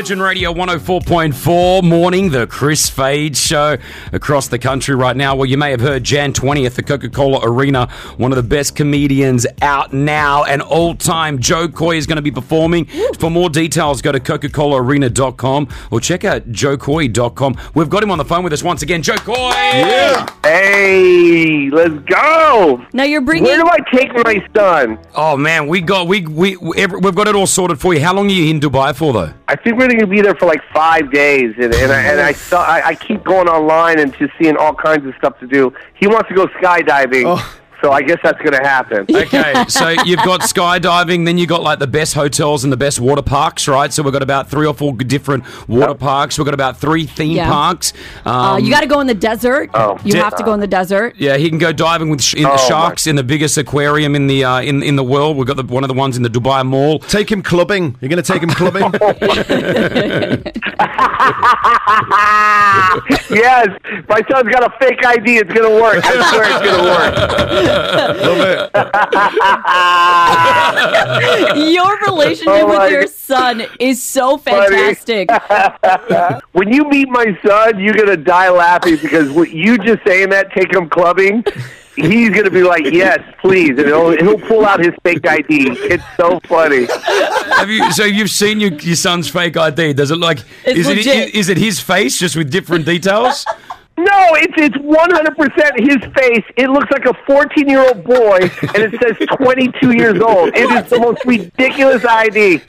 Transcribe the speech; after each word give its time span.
Virgin 0.00 0.22
Radio 0.22 0.54
104.4 0.54 1.84
morning, 1.84 2.30
the 2.30 2.46
Chris 2.46 2.88
Fade 2.88 3.36
show 3.36 3.76
across 4.14 4.48
the 4.48 4.58
country 4.58 4.94
right 4.94 5.14
now. 5.14 5.36
Well, 5.36 5.44
you 5.44 5.58
may 5.58 5.70
have 5.72 5.82
heard 5.82 6.04
Jan 6.04 6.32
20th, 6.32 6.76
the 6.76 6.82
Coca 6.82 7.10
Cola 7.10 7.40
Arena, 7.42 7.86
one 8.16 8.32
of 8.32 8.36
the 8.36 8.42
best 8.42 8.74
comedians 8.74 9.46
out 9.60 9.92
now 9.92 10.44
and 10.44 10.62
all 10.62 10.94
time. 10.94 11.38
Joe 11.38 11.68
Koy 11.68 11.96
is 11.96 12.06
going 12.06 12.16
to 12.16 12.22
be 12.22 12.30
performing. 12.30 12.86
For 13.18 13.30
more 13.30 13.50
details, 13.50 14.00
go 14.00 14.10
to 14.10 14.20
Coca 14.20 14.48
Cola 14.48 14.82
Arena.com 14.82 15.68
or 15.90 16.00
check 16.00 16.24
out 16.24 16.50
joekoy.com. 16.50 17.56
We've 17.74 17.90
got 17.90 18.02
him 18.02 18.10
on 18.10 18.16
the 18.16 18.24
phone 18.24 18.42
with 18.42 18.54
us 18.54 18.62
once 18.62 18.80
again. 18.80 19.02
Joe 19.02 19.16
Koy! 19.16 19.34
Yeah. 19.34 20.26
Hey, 20.42 21.68
let's 21.68 21.98
go. 22.06 22.82
Now 22.94 23.04
you're 23.04 23.20
bringing. 23.20 23.44
Where 23.44 23.58
do 23.58 23.68
I 23.68 23.78
take 23.94 24.14
my 24.14 24.48
son? 24.56 24.98
Oh, 25.14 25.36
man, 25.36 25.66
we 25.68 25.82
got, 25.82 26.08
we, 26.08 26.26
we, 26.26 26.56
every, 26.78 27.00
we've 27.00 27.14
got 27.14 27.28
it 27.28 27.34
all 27.34 27.46
sorted 27.46 27.78
for 27.78 27.92
you. 27.92 28.00
How 28.00 28.14
long 28.14 28.28
are 28.28 28.32
you 28.32 28.48
in 28.48 28.60
Dubai 28.60 28.96
for, 28.96 29.12
though? 29.12 29.34
I 29.50 29.56
think 29.56 29.76
we're 29.76 29.88
going 29.88 29.98
to 29.98 30.06
be 30.06 30.20
there 30.20 30.36
for 30.36 30.46
like 30.46 30.62
five 30.72 31.10
days, 31.10 31.54
and 31.58 31.74
and 31.74 31.90
I, 31.90 32.02
and 32.02 32.20
I 32.20 32.32
saw 32.32 32.62
I, 32.62 32.88
I 32.90 32.94
keep 32.94 33.24
going 33.24 33.48
online 33.48 33.98
and 33.98 34.16
just 34.16 34.32
seeing 34.40 34.56
all 34.56 34.72
kinds 34.72 35.04
of 35.06 35.12
stuff 35.18 35.40
to 35.40 35.46
do. 35.48 35.74
He 35.94 36.06
wants 36.06 36.28
to 36.28 36.34
go 36.36 36.46
skydiving, 36.46 37.24
Oh. 37.26 37.60
So 37.82 37.92
I 37.92 38.02
guess 38.02 38.18
that's 38.22 38.38
going 38.38 38.52
to 38.52 38.66
happen. 38.66 39.06
Okay, 39.30 39.64
so 39.68 39.90
you've 40.04 40.22
got 40.24 40.40
skydiving, 40.40 41.24
then 41.26 41.36
you've 41.38 41.48
got 41.48 41.62
like 41.62 41.78
the 41.78 41.86
best 41.86 42.14
hotels 42.14 42.64
and 42.64 42.72
the 42.72 42.76
best 42.76 42.98
water 43.00 43.22
parks, 43.22 43.68
right? 43.68 43.92
So 43.92 44.02
we've 44.02 44.12
got 44.12 44.22
about 44.22 44.48
three 44.50 44.66
or 44.66 44.74
four 44.74 44.92
different 44.94 45.44
water 45.68 45.94
parks. 45.94 46.38
We've 46.38 46.44
got 46.44 46.54
about 46.54 46.78
three 46.80 47.06
theme 47.06 47.36
Yeah. 47.36 47.48
parks. 47.50 47.92
Um, 48.24 48.34
uh, 48.34 48.56
you 48.58 48.70
got 48.70 48.80
to 48.80 48.86
go 48.86 49.00
in 49.00 49.06
the 49.06 49.14
desert. 49.14 49.70
Oh, 49.74 49.98
you 50.04 50.14
yeah. 50.14 50.24
have 50.24 50.34
to 50.36 50.42
go 50.42 50.52
in 50.54 50.60
the 50.60 50.66
desert. 50.66 51.14
yeah, 51.16 51.36
he 51.36 51.48
can 51.48 51.58
go 51.58 51.72
diving 51.72 52.08
with 52.10 52.22
sh- 52.22 52.34
in 52.34 52.42
the 52.44 52.50
Oh, 52.50 52.54
my- 52.56 52.68
sharks 52.68 53.06
in 53.06 53.16
the 53.16 53.22
biggest 53.22 53.56
aquarium 53.58 54.14
in 54.16 54.26
the 54.26 54.42
uh, 54.44 54.60
in 54.62 54.82
in 54.82 54.96
the 54.96 55.04
world. 55.04 55.36
We've 55.36 55.46
got 55.46 55.56
the, 55.56 55.64
one 55.64 55.84
of 55.84 55.88
the 55.88 55.94
ones 55.94 56.16
in 56.16 56.22
the 56.22 56.30
Dubai 56.30 56.64
Mall. 56.66 56.98
Take 57.00 57.30
him 57.30 57.42
clubbing. 57.42 57.96
You're 58.00 58.08
going 58.08 58.22
to 58.22 58.32
take 58.32 58.42
him 58.42 58.50
clubbing? 58.50 58.82
yes, 63.30 63.68
my 64.08 64.20
son's 64.30 64.48
got 64.50 64.64
a 64.64 64.70
fake 64.80 65.04
ID. 65.04 65.38
It's 65.38 65.52
going 65.52 65.68
to 65.70 65.82
work. 65.82 66.02
I 66.04 66.30
swear 66.30 66.44
it's 66.50 66.62
going 66.64 66.78
to 66.78 66.84
work. 66.90 67.14
Love 67.70 68.40
it. 68.40 68.70
Your 71.72 71.96
relationship 72.00 72.48
Oh 72.48 72.66
with 72.66 72.90
your 72.90 73.06
son 73.06 73.62
is 73.78 74.02
so 74.02 74.36
fantastic. 74.36 75.28
When 76.52 76.72
you 76.72 76.88
meet 76.88 77.08
my 77.08 77.38
son, 77.46 77.78
you're 77.78 77.94
going 77.94 78.08
to 78.08 78.16
die 78.16 78.50
laughing 78.50 78.96
because 79.00 79.30
what 79.30 79.50
you 79.50 79.78
just 79.78 80.04
saying 80.04 80.30
that, 80.30 80.52
take 80.52 80.72
him 80.72 80.88
clubbing. 80.88 81.44
He's 81.96 82.30
gonna 82.30 82.50
be 82.50 82.62
like, 82.62 82.84
"Yes, 82.86 83.18
please," 83.40 83.70
and 83.70 83.80
he'll 83.80 84.16
he'll 84.16 84.38
pull 84.38 84.64
out 84.64 84.80
his 84.80 84.94
fake 85.02 85.26
ID. 85.26 85.70
It's 85.70 86.04
so 86.16 86.40
funny. 86.44 86.86
Have 87.56 87.68
you? 87.68 87.90
So 87.92 88.04
you've 88.04 88.30
seen 88.30 88.60
your, 88.60 88.72
your 88.72 88.96
son's 88.96 89.28
fake 89.28 89.56
ID? 89.56 89.94
Does 89.94 90.10
it 90.10 90.18
like? 90.18 90.38
It's 90.64 90.78
is 90.78 90.88
it 90.88 90.96
legit. 90.98 91.34
is 91.34 91.48
it 91.48 91.58
his 91.58 91.80
face 91.80 92.16
just 92.16 92.36
with 92.36 92.50
different 92.50 92.86
details? 92.86 93.44
No, 94.02 94.34
it's 94.34 94.54
it's 94.56 94.76
one 94.78 95.10
hundred 95.10 95.36
percent 95.36 95.78
his 95.80 95.98
face. 96.14 96.44
It 96.56 96.70
looks 96.70 96.90
like 96.90 97.04
a 97.04 97.14
fourteen 97.26 97.68
year 97.68 97.80
old 97.80 98.02
boy, 98.02 98.38
and 98.40 98.82
it 98.82 98.94
says 99.02 99.28
twenty 99.36 99.70
two 99.80 99.92
years 99.96 100.20
old. 100.20 100.56
It 100.56 100.70
is 100.70 100.88
the 100.88 100.98
most 100.98 101.24
ridiculous 101.26 102.04
ID, 102.04 102.62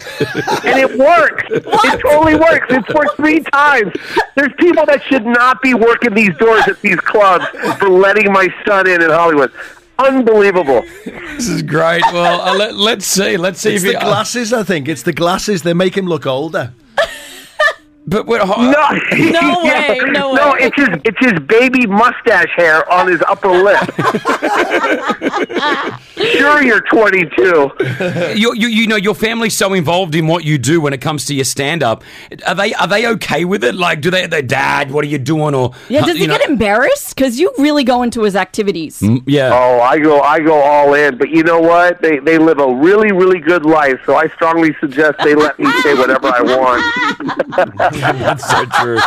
and 0.65 0.77
it 0.79 0.97
works. 0.97 1.43
It 1.49 2.01
totally 2.01 2.35
works. 2.35 2.67
It's 2.69 2.93
worked 2.93 3.15
three 3.15 3.39
times. 3.39 3.93
There's 4.35 4.51
people 4.57 4.85
that 4.87 5.03
should 5.03 5.25
not 5.25 5.61
be 5.61 5.73
working 5.73 6.13
these 6.13 6.35
doors 6.37 6.67
at 6.67 6.81
these 6.81 6.99
clubs 6.99 7.45
for 7.77 7.89
letting 7.89 8.31
my 8.33 8.49
son 8.65 8.87
in 8.87 9.01
in 9.01 9.09
Hollywood. 9.09 9.51
Unbelievable. 9.99 10.81
This 11.05 11.47
is 11.47 11.61
great. 11.61 12.01
Well, 12.11 12.41
uh, 12.41 12.57
let, 12.57 12.75
let's 12.75 13.05
see. 13.05 13.37
Let's 13.37 13.61
see 13.61 13.75
It's 13.75 13.83
if 13.83 13.93
the 13.93 13.99
he, 13.99 14.03
glasses, 14.03 14.51
I 14.51 14.63
think. 14.63 14.87
It's 14.87 15.03
the 15.03 15.13
glasses. 15.13 15.61
They 15.61 15.73
make 15.73 15.95
him 15.95 16.07
look 16.07 16.25
older. 16.25 16.73
But 18.11 18.27
we're, 18.27 18.39
No, 18.39 18.43
uh, 18.45 18.99
No 19.13 19.63
way, 19.63 19.97
no 20.07 20.33
No, 20.33 20.51
way. 20.51 20.57
it's 20.63 20.75
his 20.75 20.89
it's 21.05 21.17
his 21.19 21.31
baby 21.47 21.87
mustache 21.87 22.49
hair 22.57 22.83
on 22.91 23.07
his 23.07 23.21
upper 23.25 23.47
lip. 23.47 23.79
sure, 26.35 26.50
you're 26.61 26.81
22. 26.81 27.71
you, 28.35 28.53
you, 28.55 28.67
you 28.67 28.87
know 28.87 28.95
your 28.95 29.15
family's 29.15 29.55
so 29.57 29.73
involved 29.73 30.15
in 30.15 30.27
what 30.27 30.43
you 30.43 30.57
do 30.57 30.81
when 30.81 30.93
it 30.93 30.99
comes 31.01 31.25
to 31.25 31.35
your 31.35 31.45
stand 31.45 31.83
up. 31.83 32.03
Are 32.45 32.55
they 32.55 32.73
are 32.73 32.87
they 32.87 33.07
okay 33.07 33.45
with 33.45 33.63
it? 33.63 33.75
Like, 33.75 34.01
do 34.01 34.09
they? 34.11 34.27
They 34.27 34.41
dad, 34.41 34.91
what 34.91 35.03
are 35.03 35.07
you 35.07 35.17
doing? 35.17 35.53
Or 35.55 35.73
Yeah, 35.89 36.05
does 36.05 36.17
he 36.17 36.27
know- 36.27 36.37
get 36.37 36.49
embarrassed? 36.49 37.15
Because 37.15 37.39
you 37.39 37.51
really 37.57 37.83
go 37.83 38.01
into 38.03 38.23
his 38.23 38.35
activities. 38.35 39.01
Yeah. 39.25 39.51
Oh, 39.53 39.81
I 39.81 39.99
go 39.99 40.21
I 40.21 40.39
go 40.39 40.55
all 40.59 40.93
in, 40.93 41.17
but 41.17 41.29
you 41.29 41.43
know 41.43 41.59
what? 41.59 42.01
They 42.01 42.19
they 42.19 42.37
live 42.37 42.59
a 42.59 42.73
really 42.73 43.11
really 43.11 43.39
good 43.39 43.65
life, 43.65 43.99
so 44.05 44.15
I 44.15 44.27
strongly 44.29 44.75
suggest 44.79 45.19
they 45.23 45.35
let 45.35 45.57
me 45.59 45.71
say 45.81 45.93
whatever 45.93 46.27
I 46.27 46.41
want. 46.41 47.91
That's 48.01 48.49
so 48.49 48.65
true. 48.65 48.99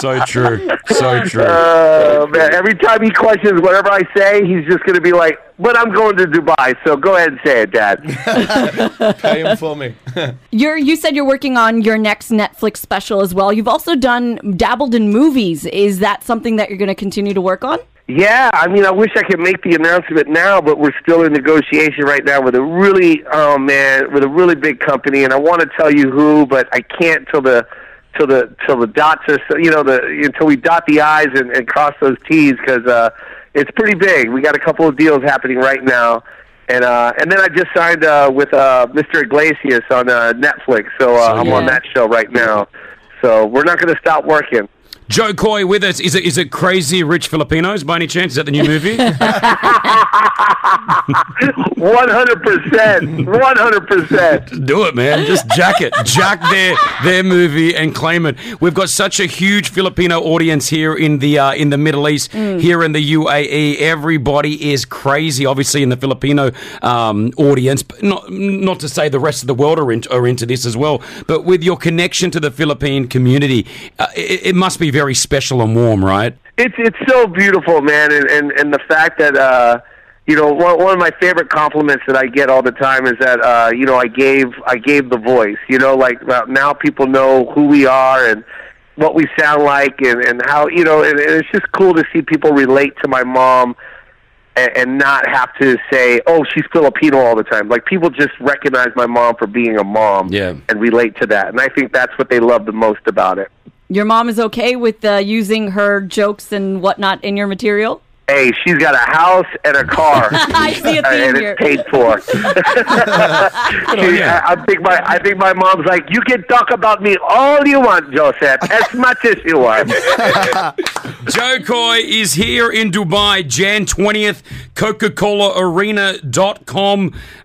So 0.00 0.24
true. 0.24 0.68
So 0.88 1.24
true. 1.24 1.42
Uh, 1.42 2.26
man, 2.30 2.54
every 2.54 2.74
time 2.74 3.02
he 3.02 3.10
questions 3.10 3.60
whatever 3.60 3.90
I 3.90 4.02
say, 4.16 4.44
he's 4.46 4.64
just 4.66 4.84
going 4.84 4.94
to 4.94 5.00
be 5.00 5.12
like, 5.12 5.38
"But 5.58 5.76
I'm 5.78 5.92
going 5.92 6.16
to 6.16 6.26
Dubai, 6.26 6.65
so 6.84 6.96
go 6.96 7.16
ahead 7.16 7.30
and 7.32 7.40
say 7.44 7.62
it, 7.62 7.70
Dad." 7.72 8.02
Pay 9.18 9.42
him 9.42 9.56
for 9.56 9.76
me. 9.76 9.94
You're 10.50 10.76
you 10.76 10.96
said 10.96 11.14
you're 11.14 11.26
working 11.26 11.56
on 11.56 11.82
your 11.82 11.98
next 11.98 12.30
Netflix 12.30 12.78
special 12.78 13.20
as 13.20 13.34
well. 13.34 13.52
You've 13.52 13.68
also 13.68 13.94
done 13.94 14.54
dabbled 14.56 14.94
in 14.94 15.10
movies. 15.10 15.66
Is 15.66 15.98
that 16.00 16.22
something 16.24 16.56
that 16.56 16.68
you're 16.68 16.78
going 16.78 16.88
to 16.88 16.94
continue 16.94 17.34
to 17.34 17.40
work 17.40 17.64
on? 17.64 17.78
Yeah, 18.08 18.50
I 18.54 18.68
mean, 18.68 18.86
I 18.86 18.92
wish 18.92 19.10
I 19.16 19.22
could 19.24 19.40
make 19.40 19.60
the 19.62 19.74
announcement 19.74 20.28
now, 20.28 20.60
but 20.60 20.78
we're 20.78 20.94
still 21.02 21.24
in 21.24 21.32
negotiation 21.32 22.04
right 22.04 22.24
now 22.24 22.40
with 22.40 22.54
a 22.54 22.62
really, 22.62 23.24
oh 23.32 23.58
man, 23.58 24.12
with 24.12 24.22
a 24.22 24.28
really 24.28 24.54
big 24.54 24.78
company, 24.78 25.24
and 25.24 25.32
I 25.32 25.38
want 25.40 25.60
to 25.60 25.68
tell 25.76 25.92
you 25.92 26.10
who, 26.12 26.46
but 26.46 26.68
I 26.72 26.82
can't 26.82 27.26
till 27.32 27.42
the 27.42 27.66
till 28.16 28.28
the 28.28 28.54
till 28.64 28.78
the 28.78 28.86
dots 28.86 29.22
are, 29.28 29.38
so- 29.50 29.56
you 29.58 29.72
know, 29.72 29.82
the 29.82 30.00
until 30.24 30.46
we 30.46 30.54
dot 30.54 30.84
the 30.86 31.00
i's 31.00 31.26
and, 31.34 31.50
and 31.50 31.66
cross 31.66 31.94
those 32.00 32.16
t's 32.30 32.52
because 32.52 32.86
uh, 32.86 33.10
it's 33.54 33.70
pretty 33.72 33.96
big. 33.96 34.30
We 34.30 34.40
got 34.40 34.54
a 34.54 34.60
couple 34.60 34.86
of 34.86 34.96
deals 34.96 35.22
happening 35.24 35.58
right 35.58 35.82
now. 35.82 36.22
And 36.68 36.84
uh, 36.84 37.12
and 37.20 37.30
then 37.30 37.40
I 37.40 37.48
just 37.48 37.68
signed 37.74 38.04
uh, 38.04 38.30
with 38.34 38.52
uh, 38.52 38.88
Mr. 38.90 39.22
Iglesias 39.22 39.82
on 39.90 40.08
uh, 40.08 40.32
Netflix, 40.32 40.86
so 40.98 41.14
uh, 41.14 41.34
I'm 41.34 41.52
on 41.52 41.64
that 41.66 41.82
show 41.94 42.08
right 42.08 42.30
now. 42.30 42.66
So 43.22 43.46
we're 43.46 43.64
not 43.64 43.78
going 43.78 43.94
to 43.94 44.00
stop 44.00 44.24
working. 44.24 44.68
Joe 45.08 45.32
Koy 45.34 45.66
with 45.66 45.84
us. 45.84 46.00
Is 46.00 46.14
it 46.14 46.24
is 46.24 46.36
it 46.38 46.50
Crazy 46.50 47.02
Rich 47.02 47.28
Filipinos 47.28 47.84
by 47.84 47.96
any 47.96 48.06
chance? 48.06 48.32
Is 48.32 48.36
that 48.36 48.46
the 48.46 48.52
new 48.52 48.64
movie? 48.64 48.96
One 51.76 52.08
hundred 52.08 52.42
percent, 52.42 53.26
one 53.26 53.56
hundred 53.56 53.86
percent. 53.86 54.66
Do 54.66 54.86
it, 54.86 54.94
man. 54.94 55.24
Just 55.26 55.46
jack 55.50 55.80
it. 55.80 55.94
Jack 56.04 56.40
their 56.50 56.74
their 57.04 57.22
movie 57.22 57.76
and 57.76 57.94
claim 57.94 58.26
it. 58.26 58.36
We've 58.60 58.74
got 58.74 58.88
such 58.88 59.20
a 59.20 59.26
huge 59.26 59.68
Filipino 59.68 60.20
audience 60.20 60.68
here 60.68 60.94
in 60.94 61.18
the 61.18 61.38
uh, 61.38 61.54
in 61.54 61.70
the 61.70 61.78
Middle 61.78 62.08
East, 62.08 62.32
here 62.32 62.82
in 62.82 62.92
the 62.92 63.12
UAE. 63.14 63.78
Everybody 63.78 64.72
is 64.72 64.84
crazy, 64.84 65.46
obviously, 65.46 65.82
in 65.82 65.90
the 65.90 65.96
Filipino 65.96 66.50
um, 66.82 67.30
audience. 67.36 67.82
But 67.82 68.02
not 68.02 68.30
not 68.30 68.80
to 68.80 68.88
say 68.88 69.08
the 69.08 69.20
rest 69.20 69.42
of 69.42 69.46
the 69.46 69.54
world 69.54 69.78
are, 69.78 69.92
in, 69.92 70.02
are 70.10 70.26
into 70.26 70.46
this 70.46 70.66
as 70.66 70.76
well. 70.76 71.02
But 71.26 71.44
with 71.44 71.62
your 71.62 71.76
connection 71.76 72.30
to 72.32 72.40
the 72.40 72.50
Philippine 72.50 73.06
community, 73.06 73.66
uh, 73.98 74.06
it, 74.16 74.46
it 74.46 74.54
must 74.54 74.80
be 74.80 74.90
very 74.96 75.14
special 75.14 75.60
and 75.62 75.76
warm, 75.76 76.02
right? 76.04 76.34
It's 76.56 76.74
it's 76.78 76.96
so 77.06 77.26
beautiful, 77.26 77.82
man, 77.82 78.12
and 78.12 78.30
and, 78.30 78.50
and 78.52 78.72
the 78.72 78.78
fact 78.88 79.18
that 79.18 79.36
uh, 79.36 79.80
you 80.26 80.34
know 80.36 80.50
one, 80.52 80.78
one 80.78 80.94
of 80.94 80.98
my 80.98 81.10
favorite 81.20 81.50
compliments 81.50 82.02
that 82.06 82.16
I 82.16 82.26
get 82.26 82.48
all 82.48 82.62
the 82.62 82.72
time 82.72 83.06
is 83.06 83.14
that 83.20 83.38
uh, 83.44 83.70
you 83.74 83.84
know 83.84 83.96
I 83.96 84.06
gave 84.06 84.46
I 84.66 84.76
gave 84.78 85.10
the 85.10 85.18
voice. 85.18 85.58
You 85.68 85.78
know, 85.78 85.94
like 85.94 86.18
now 86.48 86.72
people 86.72 87.06
know 87.06 87.44
who 87.54 87.66
we 87.66 87.84
are 87.84 88.26
and 88.30 88.42
what 88.94 89.14
we 89.14 89.24
sound 89.38 89.64
like, 89.64 90.00
and 90.00 90.24
and 90.24 90.40
how 90.46 90.66
you 90.68 90.82
know, 90.84 91.02
and, 91.02 91.18
and 91.20 91.30
it's 91.30 91.50
just 91.52 91.70
cool 91.72 91.92
to 91.92 92.04
see 92.12 92.22
people 92.22 92.52
relate 92.52 92.94
to 93.02 93.08
my 93.08 93.22
mom. 93.22 93.76
And, 94.58 94.74
and 94.74 94.96
not 94.96 95.28
have 95.28 95.50
to 95.60 95.76
say, 95.92 96.18
"Oh, 96.26 96.42
she's 96.54 96.64
Filipino" 96.72 97.18
all 97.18 97.36
the 97.36 97.44
time. 97.44 97.68
Like 97.68 97.84
people 97.84 98.08
just 98.08 98.30
recognize 98.40 98.88
my 98.96 99.04
mom 99.04 99.34
for 99.36 99.46
being 99.46 99.76
a 99.76 99.84
mom, 99.84 100.28
Yeah. 100.32 100.54
and 100.70 100.80
relate 100.80 101.14
to 101.20 101.26
that. 101.26 101.48
And 101.48 101.60
I 101.60 101.68
think 101.68 101.92
that's 101.92 102.16
what 102.16 102.30
they 102.30 102.40
love 102.40 102.64
the 102.64 102.72
most 102.72 103.00
about 103.06 103.38
it. 103.38 103.50
Your 103.88 104.04
mom 104.04 104.28
is 104.28 104.40
okay 104.40 104.74
with 104.74 105.04
uh, 105.04 105.16
using 105.16 105.70
her 105.72 106.00
jokes 106.00 106.50
and 106.50 106.82
whatnot 106.82 107.22
in 107.22 107.36
your 107.36 107.46
material. 107.46 108.02
Hey, 108.28 108.50
she's 108.64 108.74
got 108.78 108.96
a 108.96 109.10
house 109.16 109.46
and 109.64 109.76
a 109.76 109.84
car. 109.84 110.28
I 110.32 110.72
see 110.72 110.98
a 110.98 111.02
theme 111.10 111.28
and 111.28 111.36
here. 111.36 111.56
it's 111.56 111.62
paid 111.62 111.86
for. 111.88 112.20
See, 112.20 112.40
I, 114.20 114.42
I 114.44 114.64
think 114.66 114.80
my 114.82 115.00
I 115.06 115.22
think 115.22 115.36
my 115.38 115.52
mom's 115.52 115.86
like, 115.86 116.10
you 116.10 116.20
can 116.22 116.42
talk 116.48 116.72
about 116.72 117.00
me 117.00 117.16
all 117.22 117.64
you 117.64 117.80
want, 117.80 118.12
Joseph, 118.12 118.68
as 118.68 118.92
much 118.94 119.24
as 119.24 119.36
you 119.44 119.60
want. 119.60 119.90
Joe 121.30 121.58
Koy 121.64 121.98
is 121.98 122.32
here 122.32 122.68
in 122.68 122.90
Dubai, 122.90 123.46
Jan 123.46 123.86
20th, 123.86 124.42
Coca-Cola 124.74 125.52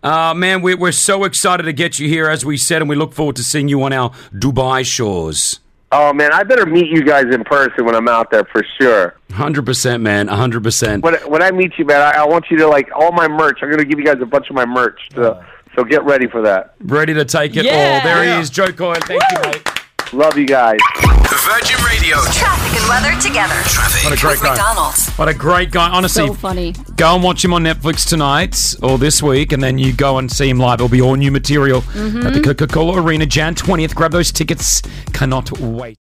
Uh, 0.02 0.34
man, 0.34 0.64
we're, 0.64 0.78
we're 0.78 0.92
so 0.92 1.24
excited 1.26 1.64
to 1.64 1.74
get 1.74 2.00
you 2.00 2.08
here, 2.08 2.28
as 2.28 2.44
we 2.44 2.58
said, 2.58 2.82
and 2.82 2.90
we 2.90 2.96
look 2.96 3.14
forward 3.14 3.36
to 3.36 3.44
seeing 3.44 3.68
you 3.68 3.84
on 3.84 3.94
our 3.94 4.10
Dubai 4.34 4.84
shores. 4.84 5.60
Oh 5.94 6.14
man, 6.14 6.32
I 6.34 6.44
better 6.44 6.66
meet 6.66 6.88
you 6.88 7.04
guys 7.04 7.26
in 7.34 7.44
person 7.44 7.86
when 7.86 7.96
I'm 7.96 8.08
out 8.08 8.32
there 8.32 8.46
for 8.46 8.64
sure. 8.80 9.16
100%, 9.32 10.02
man, 10.02 10.28
100%. 10.28 11.02
When 11.02 11.16
when 11.30 11.42
I 11.44 11.52
meet 11.52 11.74
you, 11.78 11.86
man, 11.86 12.02
I, 12.02 12.22
I 12.22 12.26
want 12.26 12.46
you 12.50 12.58
to 12.60 12.68
like 12.68 12.90
all 12.96 13.12
my 13.12 13.28
merch. 13.28 13.60
I'm 13.62 13.70
gonna 13.70 13.84
give 13.86 14.00
you 14.00 14.06
guys 14.06 14.22
a 14.22 14.26
bunch 14.26 14.50
of 14.50 14.56
my 14.56 14.66
merch. 14.66 15.00
So, 15.14 15.22
uh. 15.34 15.46
so 15.76 15.84
get 15.84 16.04
ready 16.06 16.28
for 16.28 16.42
that. 16.44 16.76
Ready 16.82 17.14
to 17.14 17.26
take 17.26 17.56
it 17.58 17.66
Yeah. 17.66 17.72
all. 17.72 18.04
There 18.04 18.24
Yeah. 18.24 18.36
he 18.36 18.42
is, 18.42 18.50
Joe 18.50 18.72
Koy. 18.72 18.96
Thank 19.02 19.22
you, 19.32 19.42
mate. 19.52 19.81
Love 20.14 20.38
you 20.38 20.46
guys. 20.46 20.78
Virgin 21.46 21.78
Radio. 21.86 22.18
Traffic 22.34 22.80
and 22.80 22.90
weather 22.90 23.20
together. 23.22 23.56
Traffic. 23.70 24.04
What 24.04 24.14
a 24.14 24.22
great 24.22 24.32
With 24.34 24.42
guy. 24.44 24.50
McDonald's. 24.56 25.10
What 25.12 25.30
a 25.30 25.34
great 25.34 25.72
guy. 25.72 25.90
Honestly, 25.90 26.28
So 26.28 26.34
funny. 26.34 26.74
go 26.98 27.16
and 27.16 27.24
watch 27.24 27.44
him 27.44 27.54
on 27.54 27.64
Netflix 27.64 28.08
tonight 28.08 28.76
or 28.84 28.98
this 28.98 29.24
week, 29.24 29.52
and 29.54 29.64
then 29.64 29.78
you 29.78 29.94
go 29.94 30.18
and 30.18 30.30
see 30.32 30.50
him 30.50 30.60
live. 30.60 30.76
It'll 30.80 30.90
be 30.90 31.02
all 31.02 31.16
new 31.16 31.32
material 31.32 31.82
Mm-hmm. 31.82 32.28
at 32.28 32.34
the 32.34 32.42
Coca 32.42 32.68
Cola 32.68 33.02
Arena, 33.02 33.26
Jan 33.26 33.56
20th. 33.56 33.96
Grab 33.96 34.12
those 34.12 34.32
tickets. 34.32 34.82
Cannot 35.14 35.52
wait. 35.60 35.98